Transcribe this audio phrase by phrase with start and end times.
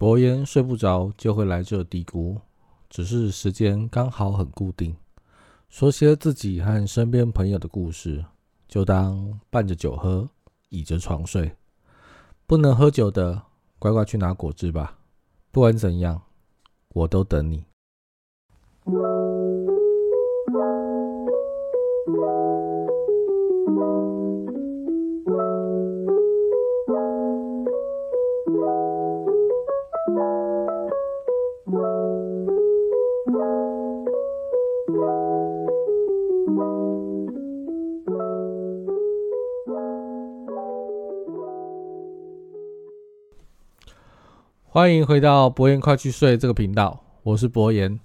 [0.00, 2.40] 伯言睡不着就会来这嘀咕，
[2.88, 4.96] 只是时间刚好很固定。
[5.68, 8.24] 说些自己和身边朋友的故事，
[8.66, 10.26] 就当伴着酒喝，
[10.70, 11.54] 倚着床睡。
[12.46, 13.42] 不能喝酒的，
[13.78, 15.00] 乖乖去拿果汁吧。
[15.50, 16.22] 不管怎样，
[16.94, 17.66] 我都等你。
[44.72, 47.98] 欢迎回到博言快去睡这个频道，我是博言。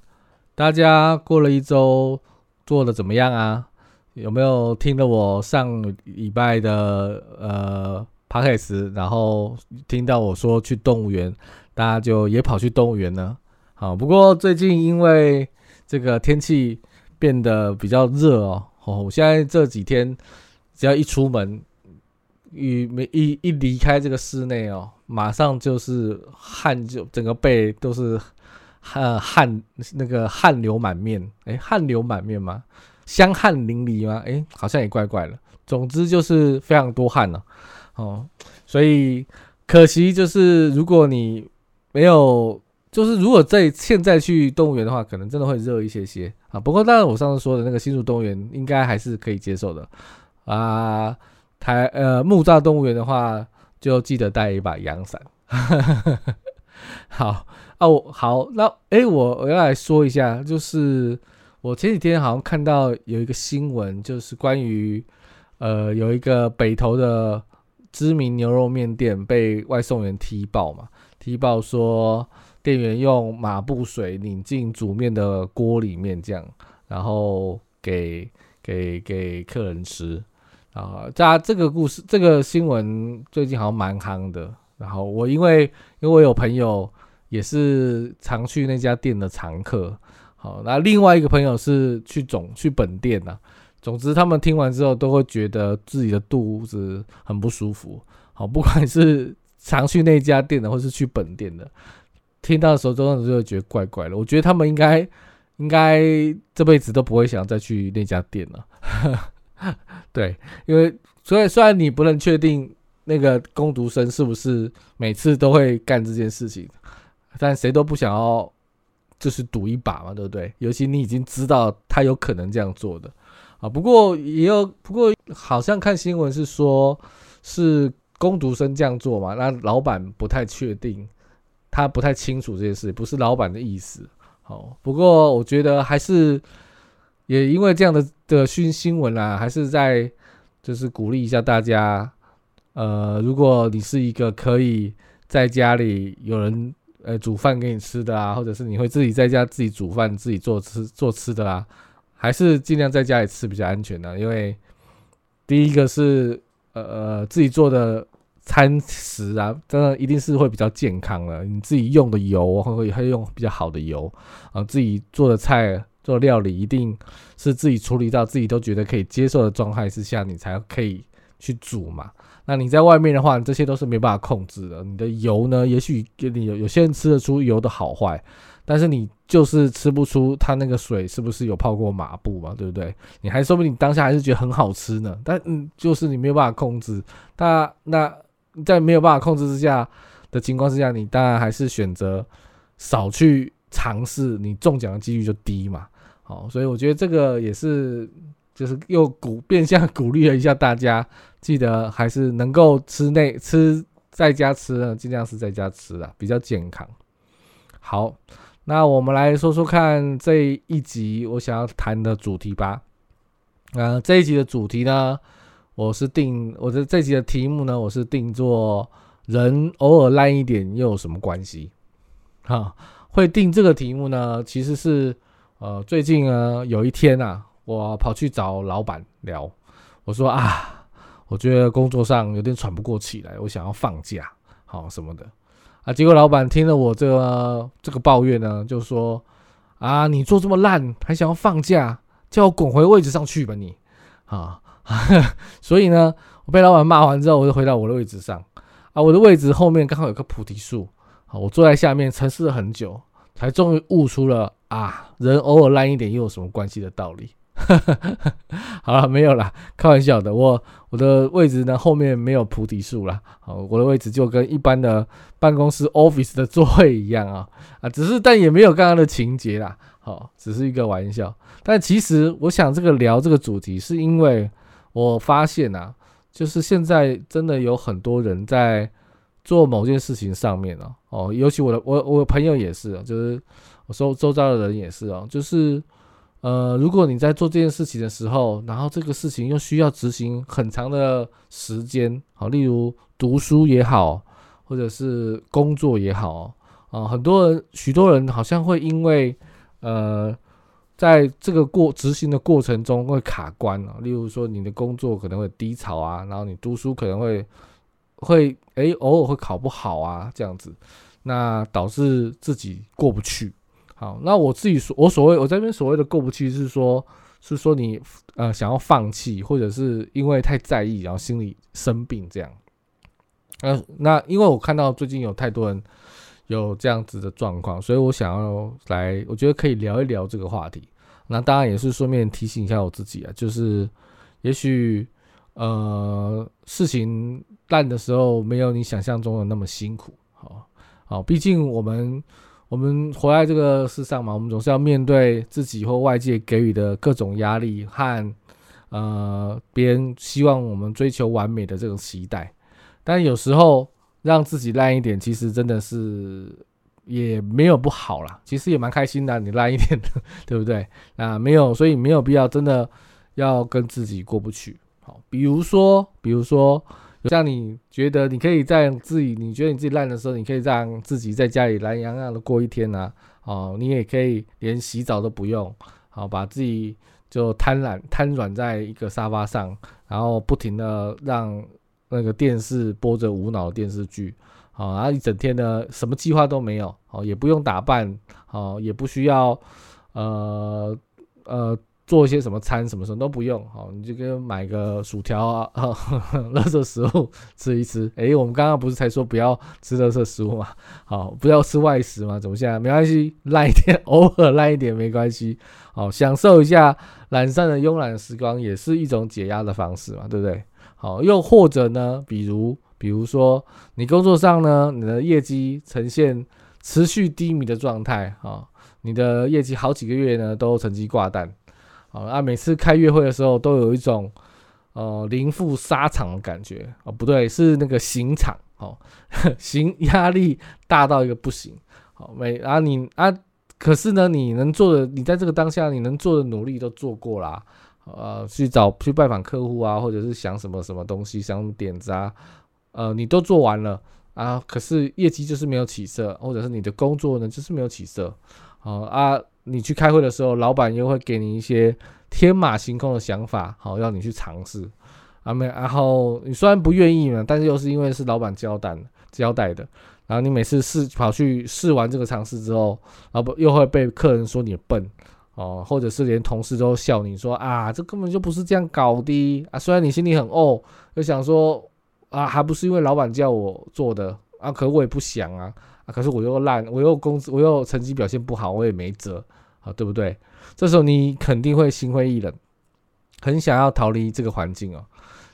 [0.56, 2.20] 大家过了一周
[2.66, 3.68] 做的怎么样啊？
[4.16, 9.56] 有没有听了我上礼拜的呃 podcast，然后
[9.88, 11.32] 听到我说去动物园，
[11.76, 13.38] 大家就也跑去动物园呢？
[13.76, 15.48] 好，不过最近因为
[15.86, 16.82] 这个天气
[17.20, 20.18] 变得比较热哦，我现在这几天
[20.74, 21.62] 只要一出门。
[22.52, 28.20] 一没一一离开这个室内哦，马上就是汗，就整个背都是
[28.80, 29.62] 汗汗，
[29.94, 31.32] 那个汗流满面。
[31.46, 32.64] 哎，汗流满面吗？
[33.06, 34.24] 香汗淋漓吗？
[34.26, 35.38] 哎，好像也怪怪的。
[35.68, 37.44] 总之就是非常多汗了
[37.96, 38.26] 哦。
[38.66, 39.26] 所以
[39.68, 41.48] 可惜就是，如果你
[41.92, 46.60] 没有，就是如果在现在去动物园的话，可能真的会热一些些啊。
[46.60, 49.88] 不过当然，我上次说的那个新竹动物园应该还是可以接受的
[50.46, 51.16] 啊。
[51.66, 53.44] 台呃木栅动物园的话，
[53.82, 55.20] 就记得带一把阳伞。
[57.10, 57.48] 好
[57.80, 61.20] 啊，我好那哎，我我要来说一下，就是
[61.62, 65.04] 我前几天好像看到有一个新闻，就是关于
[65.58, 67.42] 呃有一个北投的
[67.92, 72.30] 知名牛肉面店被外送员踢爆嘛，踢爆说
[72.62, 76.46] 店员用马布水拧进煮面的锅里面，这样
[76.88, 78.30] 然后给
[78.62, 80.24] 给给客人吃。
[80.76, 84.54] 啊，这这个故事，这个新闻最近好像蛮夯的。
[84.78, 85.64] 然后我因为
[86.02, 86.88] 因为我有朋友
[87.30, 89.98] 也是常去那家店的常客，
[90.36, 93.40] 好，那另外一个朋友是去总去本店呐。
[93.82, 98.02] 总之，他们听完之后都会觉得自己的肚子很不舒服。
[98.34, 101.66] 好，不管是常去那家店的，或是去本店的，
[102.42, 104.18] 听到的时候，真的就会觉得怪怪的。
[104.18, 105.08] 我觉得他们应该
[105.56, 106.04] 应该
[106.54, 108.66] 这辈子都不会想再去那家店了。
[110.12, 110.36] 对，
[110.66, 110.94] 因为
[111.24, 112.74] 所以虽然你不能确定
[113.06, 116.70] 那个攻读生是不是每次都会干这件事情，
[117.40, 118.52] 但谁都不想要
[119.20, 120.54] 就是赌一把嘛，对不对？
[120.60, 123.12] 尤其你已经知道他有可能这样做的
[123.60, 123.70] 啊。
[123.70, 127.00] 不过也有，不过好像看新闻是说，
[127.42, 131.08] 是攻读生这样做嘛，那老板不太确定，
[131.72, 134.10] 他不太清楚这件事，不是老板的意思。
[134.42, 136.42] 好，不过我觉得还是。
[137.28, 140.12] 也因为这样的的新新闻啊，还是在
[140.62, 142.12] 就是鼓励一下大家。
[142.74, 144.94] 呃，如果你是一个可以
[145.28, 151.66] 在家里有人呃煮饭给你吃的啊，或者是你会自己在家自己煮饭自己做吃做吃的啊，
[152.14, 154.20] 还是尽量在家里吃比较安全的。
[154.20, 154.54] 因为
[155.48, 156.38] 第一个是
[156.74, 158.06] 呃呃自己做的
[158.42, 161.46] 餐食啊，真的一定是会比较健康的。
[161.46, 164.14] 你自己用的油会会用比较好的油
[164.52, 165.82] 啊，自己做的菜。
[166.06, 166.96] 做料理一定
[167.36, 171.04] 是自己处理到自己都觉得可以接受的状态之下，你才可以
[171.40, 172.12] 去煮嘛。
[172.46, 174.84] 那你在外面的话，这些都是没办法控制的。
[174.84, 178.24] 你的油呢，也许给你有有些人吃得出油的好坏，
[178.64, 182.94] 但是你就是吃不出它那个水是不是有泡过麻布嘛，对不对？
[183.22, 187.04] 你还说不定你当下还是觉得很好吃呢，但嗯，就是你没有办法控制。
[187.36, 188.16] 那那
[188.64, 189.90] 在没有办法控制之下
[190.30, 192.24] 的情况之下，你当然还是选择
[192.78, 195.88] 少去尝试，你中奖的几率就低嘛。
[196.28, 198.10] 好，所以我觉得这个也是，
[198.56, 201.08] 就是又鼓变相鼓励了一下大家，
[201.40, 206.90] 记得还是能够吃内吃在家吃呢，尽量是在家吃啊，比较健康。
[207.80, 208.16] 好，
[208.64, 212.82] 那我们来说说看这一集我想要谈的主题吧。
[213.74, 215.20] 呃，这一集的主题呢，
[215.76, 218.90] 我是定我的这集的题目呢，我是定做
[219.28, 221.70] 人偶尔烂一点又有什么关系？
[222.42, 222.76] 哈，
[223.10, 225.16] 会定这个题目呢，其实是。
[225.60, 229.50] 呃，最近呢，有一天啊，我跑去找老板聊，
[230.04, 230.86] 我说啊，
[231.28, 234.30] 我觉得工作上有点喘不过气来，我想要放假，
[234.66, 235.26] 好什么的
[235.84, 235.94] 啊。
[235.94, 239.24] 结果老板听了我这这个抱怨呢，就说
[239.80, 241.98] 啊，你做这么烂，还想要放假，
[242.30, 243.78] 叫我滚回位置上去吧你
[244.26, 244.60] 啊。
[245.62, 246.14] 所以呢，
[246.44, 248.44] 我被老板骂完之后，我就回到我的位置上
[248.92, 250.90] 啊，我的位置后面刚好有棵菩提树
[251.28, 253.02] 啊，我坐在下面沉思了很久，
[253.36, 257.30] 才终于悟出了啊，人偶尔烂一点又有什么关系的道理。
[258.84, 260.34] 好了，没有了，开玩笑的。
[260.34, 263.20] 我我的位置呢，后面没有菩提树了。
[263.40, 265.08] 好，我的位置就跟一般的
[265.40, 267.48] 办公室 office 的座位一样啊
[267.80, 269.78] 啊，只是但也没有刚刚的情节啦。
[270.00, 271.34] 好，只是一个玩笑。
[271.64, 274.52] 但其实我想这个聊这个主题，是因为
[274.92, 275.96] 我发现啊，
[276.32, 278.92] 就是现在真的有很多人在
[279.46, 283.42] 做某件事情上面哦哦，尤其我的我我朋友也是，就是
[283.86, 285.82] 我周周遭的人也是哦，就是。
[286.42, 294.22] 呃，如果你在做这件事情的时候，然后这个事情又需要执行很长的时间，好，例如读书也好，
[294.64, 296.54] 或者是工作也好，
[296.92, 299.36] 啊，很多人，许多人好像会因为，
[299.80, 300.38] 呃，
[300.96, 307.44] 在这个过执行的过程中会卡关啊，例如说你的工作可能会低潮啊，然后你读书可能会
[308.18, 310.76] 会诶偶尔会考不好啊，这样子，
[311.24, 313.54] 那导致自己过不去。
[313.96, 317.06] 好，那我自己所我所谓我这边所谓的过不去，是说，
[317.40, 318.00] 是说你
[318.36, 322.52] 呃想要放弃，或者是因为太在意，然后心里生病这样。
[323.62, 325.82] 呃，那因为我看到最近有太多人
[326.48, 330.88] 有这样子的状况，所以我想要来，我觉得可以聊一聊这个话题。
[331.28, 333.90] 那当然也是顺便提醒一下我自己啊，就是
[334.42, 335.08] 也许
[335.56, 340.14] 呃事情烂的时候没有你想象中的那么辛苦。
[340.32, 340.68] 好，
[341.06, 342.24] 好，毕竟我们。
[342.68, 348.36] 我们活在这个世上嘛，我们总是要面对自己或外界给予的各种压力和
[348.90, 352.52] 呃别人希望我们追求完美的这种期待。
[353.04, 353.88] 但有时候
[354.24, 356.52] 让自己烂一点，其实真的是
[357.06, 359.98] 也没有不好啦，其实也蛮开心的，你烂一点，
[360.48, 360.86] 对不对？
[361.18, 362.90] 啊，没有，所以没有必要真的
[363.36, 364.76] 要跟自己过不去。
[365.06, 366.84] 好，比如说，比如说。
[367.28, 373.12] 像你觉得你可以在自己，你觉得你自己烂的时候，你可以让自己在家里懒洋洋的过一天啊？
[373.46, 375.74] 哦，你也可以连洗澡都不用，
[376.10, 376.96] 好，把自己
[377.28, 379.76] 就瘫软瘫软在一个沙发上，
[380.08, 381.66] 然后不停的让
[382.10, 384.36] 那个电视播着无脑的电视剧，
[384.72, 388.16] 好，然后一整天呢什么计划都没有，好，也不用打扮，
[388.46, 389.60] 好，也不需要，
[390.12, 390.96] 呃
[391.46, 391.76] 呃。
[392.08, 395.70] 做一些什么餐，什么什么都不用，好，你就跟买个薯条啊，
[396.54, 398.12] 垃圾食物吃一吃。
[398.16, 400.68] 诶，我们刚刚不是才说不要吃垃圾食物吗？
[401.06, 402.40] 好，不要吃外食吗？
[402.40, 405.58] 怎么现在没关系，烂一点， 偶尔烂一点没关系。
[405.94, 406.96] 好，享受一下
[407.30, 410.64] 懒散的慵懒时光，也是一种解压的方式嘛，对不对？
[410.96, 413.66] 好，又或者呢，比如，比如说
[413.96, 416.46] 你工作上呢，你的业绩呈现
[416.84, 418.66] 持续低迷的状态，啊，
[419.02, 421.52] 你的业绩好几个月呢都成绩挂单
[422.20, 424.32] 啊，每次开月会的时候，都有一种
[424.94, 428.98] 呃零负沙场的感觉哦，不对，是那个刑场哦，
[429.58, 430.58] 刑压力
[430.88, 431.76] 大到一个不行。
[432.14, 433.34] 好，每啊你啊，
[433.78, 437.62] 可是呢，你能做的，你在这个当下你能做的努力都做过啦，
[438.06, 442.32] 呃，去找去拜访客户啊，或者是想什么什么东西，想点子啊，
[442.92, 444.02] 呃，你都做完了
[444.34, 448.34] 啊，可是业绩就是没有起色，或者是你的工作呢就是没有起色，
[448.80, 449.42] 好啊。
[449.66, 451.96] 你去开会的时候，老板又会给你一些
[452.30, 454.88] 天马行空的想法，好让你去尝试，
[455.44, 458.98] 啊没，然后你虽然不愿意嘛，但是又是因为是老板交代
[459.32, 459.88] 交代的，
[460.28, 462.98] 然后你每次试跑去试完这个尝试之后，
[463.34, 465.10] 老板又会被客人说你笨
[465.56, 469.66] 哦，或者是连同事都笑你说啊，这根本就不是这样搞的。
[469.72, 470.82] 啊，虽然你心里很哦，
[471.16, 471.84] 就想说
[472.30, 475.74] 啊，还不是因为老板叫我做的啊，可我也不想啊。
[476.06, 476.14] 啊！
[476.14, 479.44] 可是我又烂，我又工资，我又成绩表现不好，我也没辙
[479.80, 480.38] 啊，对不对？
[480.76, 482.54] 这时候你肯定会心灰意冷，
[483.42, 485.04] 很想要逃离这个环境哦。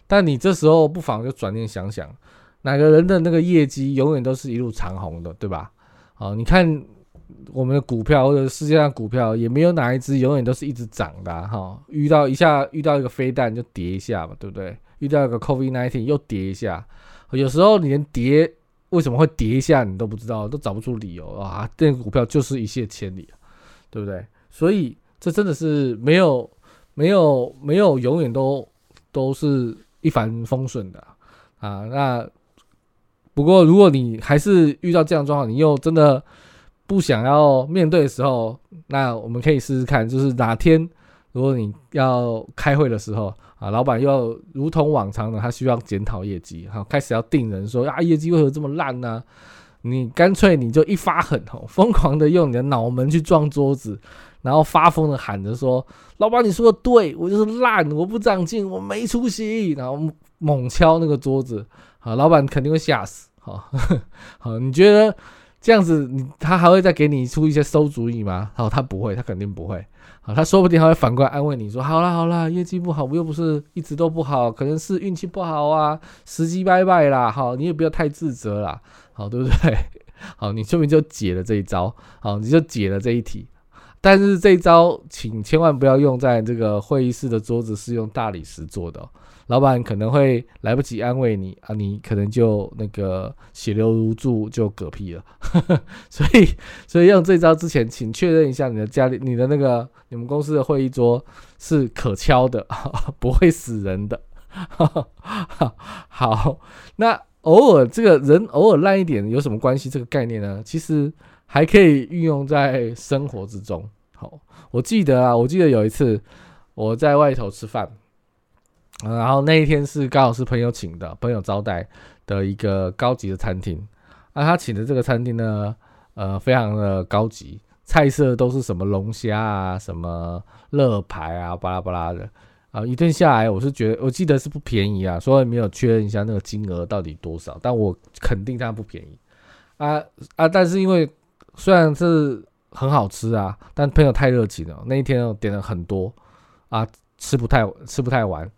[0.07, 2.13] 但你这时候不妨就转念想想，
[2.63, 5.71] 哪个人的那个业绩永远都是一路长红的，对吧？
[6.15, 6.83] 啊，你看
[7.53, 11.81] 我们的股票或者世界上股票，也没有哪一只永远都是一直涨的哈。
[11.87, 14.77] 遇到一下遇到一个飞弹就跌一下嘛，对不对？
[14.99, 16.85] 遇到一个 COVID nineteen 又跌一下，
[17.31, 18.53] 有时候你连跌。
[18.91, 21.69] 为什么会跌一下，你都不知道，都找不出理由啊！
[21.75, 23.27] 这个股票就是一泻千里，
[23.89, 24.25] 对不对？
[24.49, 26.49] 所以这真的是没有、
[26.93, 28.67] 没有、没有，永远都
[29.11, 31.01] 都是一帆风顺的
[31.59, 31.85] 啊！
[31.85, 32.29] 那
[33.33, 36.21] 不过，如果你还是遇到这样状况，你又真的
[36.85, 40.89] 不想要面对的时候，那我们可以试试看，就是哪天
[41.31, 43.33] 如果你要开会的时候。
[43.61, 49.23] 啊，老板又如同往常的，他需要检讨业绩，好，开始要定人说啊，业绩为何这么烂呢？
[49.83, 53.99] 你干脆你就一发狠吼，疯狂的用你的脑门去撞桌子，
[54.41, 55.85] 然后发疯的喊着说
[56.17, 59.99] ：“老板，你说的对，我就是烂，我不长进，我没出息。”然后
[60.39, 61.63] 猛敲那个桌子，
[61.99, 63.29] 好，老板肯定会吓死。
[63.39, 63.71] 好，
[64.37, 65.15] 好，你觉得
[65.61, 68.51] 这样子你他还会再给你出一些馊主意吗？
[68.57, 69.85] 哦，他不会，他肯定不会。
[70.21, 77.29] 好，他说不定还会反过来安慰你说：“好啦好啦，业绩不好，我又不是一直都不好，可能是运气不好啊，时机拜拜啦。
[77.31, 78.81] 好，你也不要太自责啦，
[79.13, 79.75] 好，对不对？
[80.37, 83.47] 好， 你说明就解了这一招，好，你就解了这一题。
[84.01, 89.07] 但是这一招，请千万不要用在这个会议室的桌子，是用大理石做的。”
[89.47, 95.23] 老板可能会来不及安慰你啊，你可能就那个血流如注就嗝屁了，
[96.09, 96.47] 所以
[96.87, 101.25] 所以用这招之前，请确认一下你的家里、你的那个你们公司的会议桌
[101.59, 102.65] 是可敲的，
[103.19, 104.21] 不会死人的。
[106.07, 106.59] 好，
[106.95, 109.89] 那偶尔这个人偶尔烂一点有什么关系？
[109.89, 111.11] 这个概念呢，其实
[111.53, 113.83] 还可以运用在生活之中。
[114.15, 114.39] 好，
[114.71, 116.17] 我记得啊，我记得有一次
[116.75, 117.91] 我在外头吃饭。
[119.03, 121.85] 然后那一天是刚好是朋友请的，朋友招待
[122.25, 123.85] 的一个高级的餐厅。
[124.31, 125.75] 那他请的这个餐厅呢，
[126.13, 132.29] 呃，非常的高级，菜色都是什么龙虾啊，什么乐排啊，巴拉巴拉的。
[132.71, 139.17] 啊，一顿下来，我是觉得，我记得是不便宜啊，所以没有确认一下那个金额到底多少，但我肯定它不便宜。
[139.75, 140.01] 啊
[140.37, 141.09] 啊，但是因为
[141.61, 146.11] 虽然是很好吃啊，但朋友太热情了，那一天点了很多
[146.69, 146.87] 啊，
[147.19, 148.49] 吃不太吃不太完。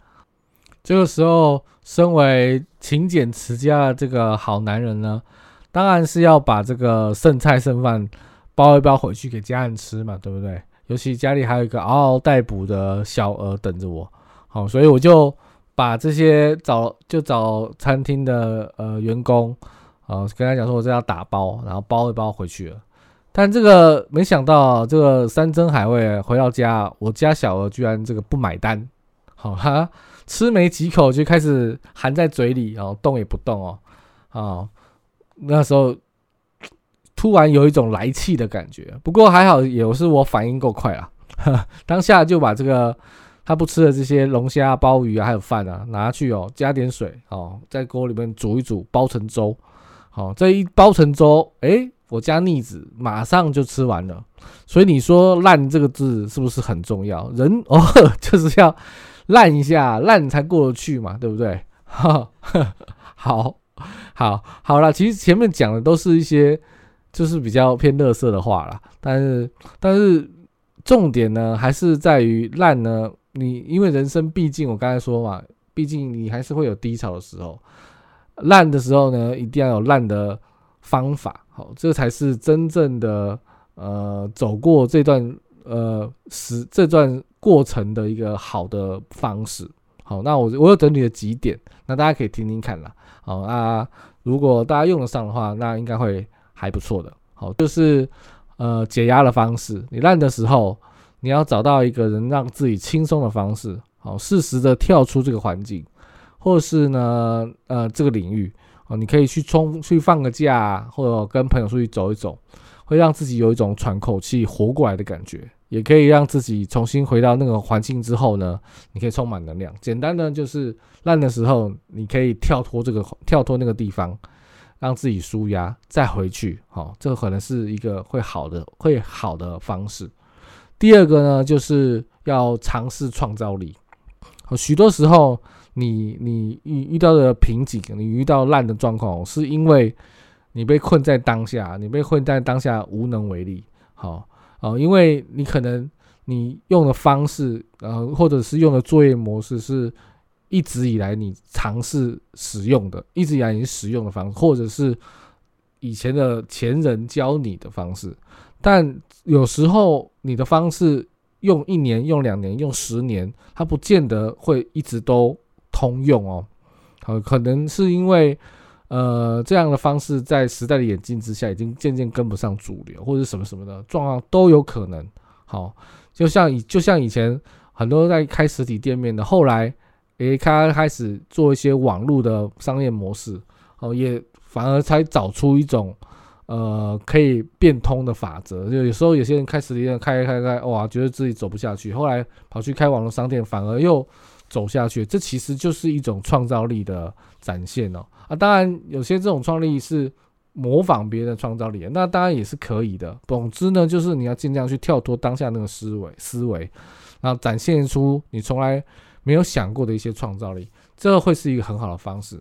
[0.82, 5.22] 这个时候，身为勤俭持家的这个好男人呢，
[5.70, 8.08] 当然是要把这个剩菜剩饭
[8.56, 10.62] 包一包回去给家人吃嘛，对不对？
[10.88, 14.10] 尤其家里还有一个嗷嗷待哺的小儿等着我，
[14.48, 15.36] 好，所以我就
[15.76, 19.54] 把这些找就找餐厅的呃员工，
[20.06, 22.78] 啊，跟他讲说，我这要打包，然后包一包回去了。
[23.34, 28.88] 但这个没想到，这个山珍海味回到家，我家小儿居然这个不买单，
[29.36, 29.90] 好哈。
[30.26, 33.80] 吃没几口就开始含在嘴里，然后动也不动哦，
[34.30, 34.70] 啊，
[35.36, 35.94] 那时候
[37.14, 38.94] 突然有一种来气的感觉。
[39.04, 41.10] 不过还好，也是我反应够快啊，
[41.86, 42.98] 当下就把这个
[43.44, 49.54] 他不吃的这些龙虾、鲍鱼啊，还有饭啊，拿去哦，加点水哦，在锅里面煮一煮，煲成粥。
[50.10, 54.24] 好，这一煲成粥，哎，我家逆子马上就吃完了。
[54.68, 57.30] 所以你说“烂”这个字是不是很重要？
[57.32, 57.82] 人哦，
[58.22, 58.76] 就是要。
[59.28, 61.58] 烂一下，烂才过得去嘛，对不对？
[61.86, 62.30] 好，
[63.16, 63.56] 好，
[64.14, 64.92] 好，好了。
[64.92, 66.60] 其实前面讲的都是一些
[67.14, 70.30] 就是比较偏乐色的话啦，但是，但是
[70.84, 73.10] 重点呢，还是在于烂呢。
[73.32, 75.42] 你因为人生毕竟我刚才说嘛，
[75.74, 77.58] 毕竟你还是会有低潮的时候，
[78.36, 80.38] 烂的时候呢，一定要有烂的
[80.82, 83.40] 方法，好，这才是真正的
[83.76, 87.24] 呃，走过这段呃时这段。
[87.44, 89.70] 过程的一个好的方式，
[90.02, 92.96] 好，那我我有整理了几点，那大家可以听听看啦。
[93.22, 93.86] 好啊，
[94.22, 97.12] 如果大家用得上的话，那应该会还不错的。
[97.34, 98.08] 好，就是
[98.56, 100.78] 呃解压的方式，你烂的时候，
[101.20, 105.86] 你要找到一个能让自己轻松的方式，好，适时的跳出这个环境，
[106.40, 108.50] 或是呢呃这个领域，
[108.96, 112.38] 你可以去冲去放个假，或者跟朋友出去走一走，
[112.86, 115.50] 会让自己有一种喘口气、活过来的感觉。
[115.70, 118.60] 也可以让自己重新回到那个环境之后呢，
[118.92, 119.74] 你可以充满能量。
[119.82, 124.16] 简单的就是烂的时候，你可以跳脱这个跳脱那个地方，
[124.78, 126.60] 让自己舒压，再回去。
[126.68, 130.08] 好，这个可能是一个会好的会好的方式。
[130.78, 133.76] 第二个呢，就是要尝试创造力。
[134.56, 135.42] 许多时候，
[135.74, 139.96] 你你遇遇到的瓶颈，你遇到烂的状况，是因为
[140.54, 143.64] 你被困在当下，你被困在当下无能为力。
[143.94, 144.28] 好。
[144.60, 145.92] 哦，因为你可能
[146.24, 149.94] 你用的方式，呃，或者是用的作业模式，是
[150.48, 154.98] 一直以来你尝试使用的，一直以来你使用的方式，或者是
[155.82, 158.16] 以前的前人教你的方式，
[158.62, 161.06] 但有时候你的方式
[161.42, 165.38] 用一年、用两年、用十年，它不见得会一直都
[165.74, 166.46] 通用哦。
[167.02, 168.40] 好，可能是因为。
[168.90, 175.04] 呃，这样的方式在时代的演进之下，已经渐渐跟不上主流，或者什么什么的状况都有可能。
[175.46, 175.76] 好，
[176.14, 177.40] 就像以就像以前
[177.72, 179.74] 很多在开实体店面的，后来
[180.18, 183.42] 诶，他开始做一些网络的商业模式，
[183.80, 185.96] 哦，也反而才找出一种
[186.46, 188.70] 呃可以变通的法则。
[188.70, 194.08] 就有时候有些人开实体店开开开，哇，觉得自己走不下去，后来跑去开网络商店，反而又
[194.54, 195.04] 走下去。
[195.04, 198.06] 这其实就是一种创造力的展现哦。
[198.28, 200.12] 啊，当然有些这种创立是
[200.52, 203.18] 模仿别人的创造力，那当然也是可以的。
[203.28, 206.70] 总之呢，就是你要尽量去跳脱当下那个思维思维，
[207.20, 208.84] 然后展现出你从来
[209.24, 212.40] 没有想过的一些创造力，这会是一个很好的方式。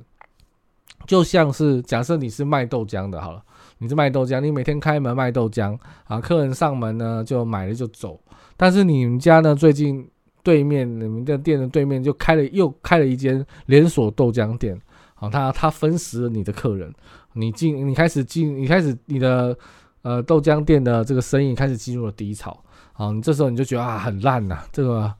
[1.06, 3.42] 就像是假设你是卖豆浆的，好了，
[3.78, 8.20] 你是卖豆浆，你每天开门卖豆浆啊，客人上门呢就买了就走，
[8.56, 10.08] 但是你们家呢最近
[10.42, 14.80] 对面你们的店的对面就开了又开了一间连锁豆浆店，
[15.14, 16.92] 好，他他分食了你的客人，
[17.34, 19.56] 你进你开始进你开始你的
[20.02, 25.12] 呃豆浆店的这个生意开始进入了低潮，好，你这时候你就觉得啊很烂呐，这个。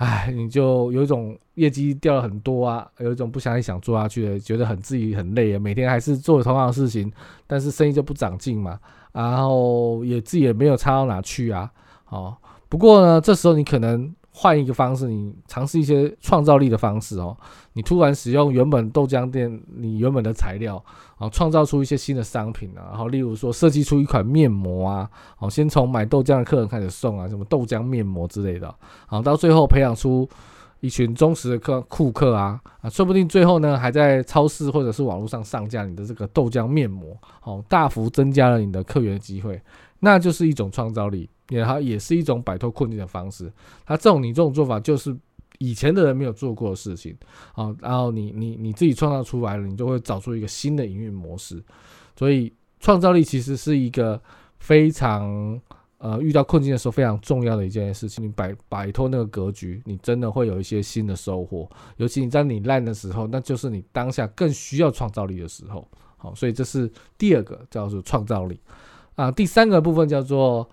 [0.00, 7.12] 唉，你就有一种业绩掉了很多啊，有一种不想想做下去的，觉得很自己很累啊，每天还是做同样的事情，
[7.46, 8.80] 但是生意就不长进嘛，
[9.12, 11.70] 然后也自己也没有差到哪去啊，
[12.08, 12.34] 哦，
[12.70, 14.10] 不过呢，这时候你可能。
[14.32, 17.36] 换一个方式，你尝试一些创造力的方式哦。
[17.72, 20.82] 你突然使用原本豆浆店你原本的材料
[21.18, 22.90] 啊，创造出一些新的商品啊。
[22.90, 28.72] 然后，例如说设计出一款面膜啊，哦，先从买豆浆的客人开始送啊，什么豆浆面膜之类的。
[29.06, 30.28] 好，到最后培养出
[30.80, 39.60] 一群忠实的客顾客啊啊，说不定最后呢，还在超市或者是网络上上架你的这个豆浆面膜，好，大幅增加了你的客源机会，
[39.98, 41.28] 那就是一种创造力。
[41.50, 43.52] 也它也是一种摆脱困境的方式。
[43.84, 45.14] 它这种你这种做法就是
[45.58, 47.14] 以前的人没有做过的事情
[47.52, 51.62] 啊，然后你你你自己创造出来了，你就会找出一个新的营运模式。
[52.16, 54.18] 所以创造力其实是一个
[54.58, 55.60] 非常
[55.98, 58.24] 呃遇到困境的时候非常重要的一件事情。
[58.24, 61.68] 你摆摆脱那个格局，你真的会有一些新的收获。
[61.98, 65.86] 尤其你在你烂的时候，那就是你当下更需要创造力的时候。
[66.16, 68.58] 好，所以这是第二个叫做创造力
[69.14, 69.30] 啊。
[69.30, 70.66] 第三个部分叫做。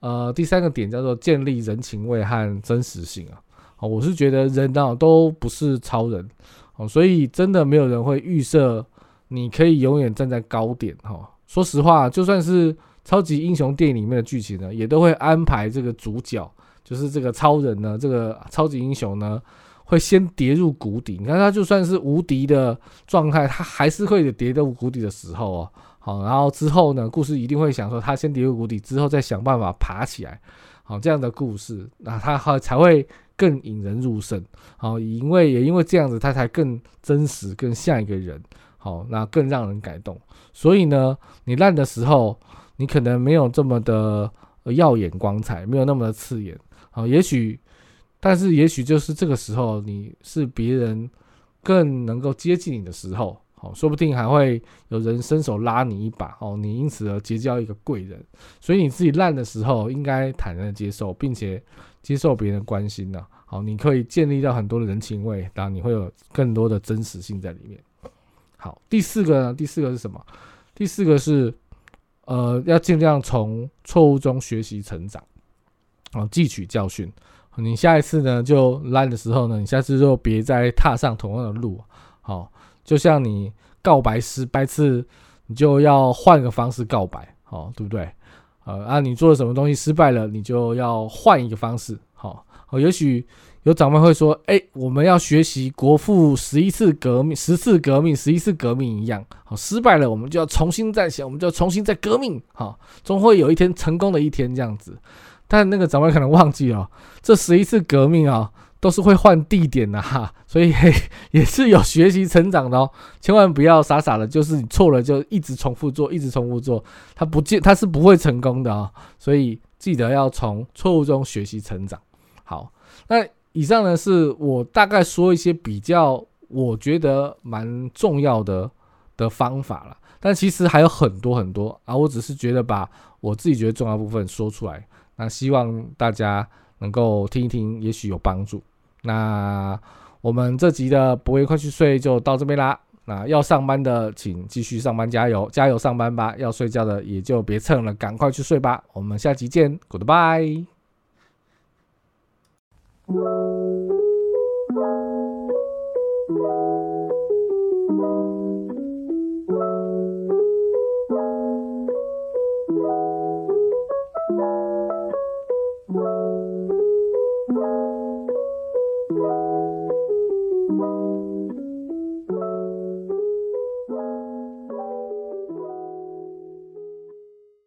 [0.00, 3.40] 呃，第三个点叫做建立人情味和真实性啊。
[3.78, 6.28] 哦，我是觉得人啊都不是超人
[6.76, 8.84] 哦，所以真的没有人会预设
[9.28, 11.28] 你可以永远站在高点哈。
[11.46, 16.50] 说实话，就算是超级英雄电影里面的剧情呢，也都会安排这个主角，
[16.84, 19.40] 就是这个超人呢，这个超级英雄呢，
[19.84, 21.16] 会先跌入谷底。
[21.20, 25.70] 你看他就算是无敌的状态，他还是会跌入谷底的时候哦。
[26.08, 27.06] 好，然后之后呢？
[27.06, 30.40] 故事一定会想说，他先跌入谷底，之后再想办法爬起来。
[30.82, 33.06] 好，这样的故事，那他还才会
[33.36, 34.42] 更引人入胜。
[34.78, 38.42] 好，因为也因为这样子，他才更真实，更像一个人。
[38.78, 40.18] 好，那更让人感动。
[40.54, 42.40] 所以呢，你烂的时候，
[42.76, 44.32] 你可能没有这么的
[44.64, 46.58] 耀眼光彩，没有那么的刺眼。
[46.90, 47.60] 好，也许，
[48.18, 51.10] 但是也许就是这个时候，你是别人
[51.62, 53.38] 更能够接近你的时候。
[53.60, 58.24] 好，说不定还会有人伸手拉你一把哦，你因此而结交一个贵人。
[58.60, 61.60] 所以你自己烂的时候，应该坦然的接受，并且
[62.00, 63.26] 接受别人关心呢。
[63.46, 67.80] 好，你可以建立到很多的人情味，当然你会有更多的真实性在里面。
[68.56, 69.54] 好，第四个呢？
[69.54, 70.24] 第四个是什么？
[70.72, 71.52] 第四个是
[72.26, 75.20] 呃，要尽量从错误中学习成长，
[76.12, 77.12] 哦，汲取教训。
[77.56, 81.82] 你下一次呢就烂的时候呢，你下次就别再踏上同样的路。
[82.20, 82.52] 好。
[82.88, 85.06] 就像你告白失败次，
[85.46, 88.08] 你就要换个方式告白，好，对不对？
[88.64, 92.46] 呃，啊，你做了什么东西失败了，你就要换一个方式，好。
[92.70, 93.26] 哦，也许
[93.64, 104.96] 有长辈会说，哎，我们要学习国父十一次革命、十次革命、十一次革命一样，好，失败了我们就要重新再写，我们就要重新再革命，好，终会有一天成功的一天这样子。
[105.46, 106.88] 但那个长辈可能忘记了，
[107.20, 108.50] 这十一次革命啊。
[108.80, 110.72] 都是会换地点的哈， 所以
[111.32, 112.88] 也是有学习成长的哦。
[113.20, 116.82] 千万不要傻傻的，就是你错了就一直重复做，一直重复做，
[117.14, 118.90] 它不见它是不会成功的啊。
[119.18, 122.00] 所以记得要从错误中学习成长。
[122.44, 122.72] 好，
[123.08, 128.70] 那以上呢是我大概说一些比较我觉得蛮重要的
[129.16, 131.96] 的方法了，但其实还有很多很多啊。
[131.96, 132.88] 我只是觉得把
[133.20, 134.86] 我自己觉得重要部分说出来，
[135.16, 136.48] 那希望大家。
[136.80, 138.62] 能够听一听，也许有帮助。
[139.02, 139.78] 那
[140.20, 142.78] 我们这集的不会快去睡就到这边啦。
[143.04, 145.48] 那要上班的请继续上班，加油！
[145.50, 145.78] 加油！
[145.78, 146.34] 上班吧！
[146.36, 148.84] 要睡觉的也就别蹭了，赶快去睡吧。
[148.92, 150.66] 我们下集见，goodbye。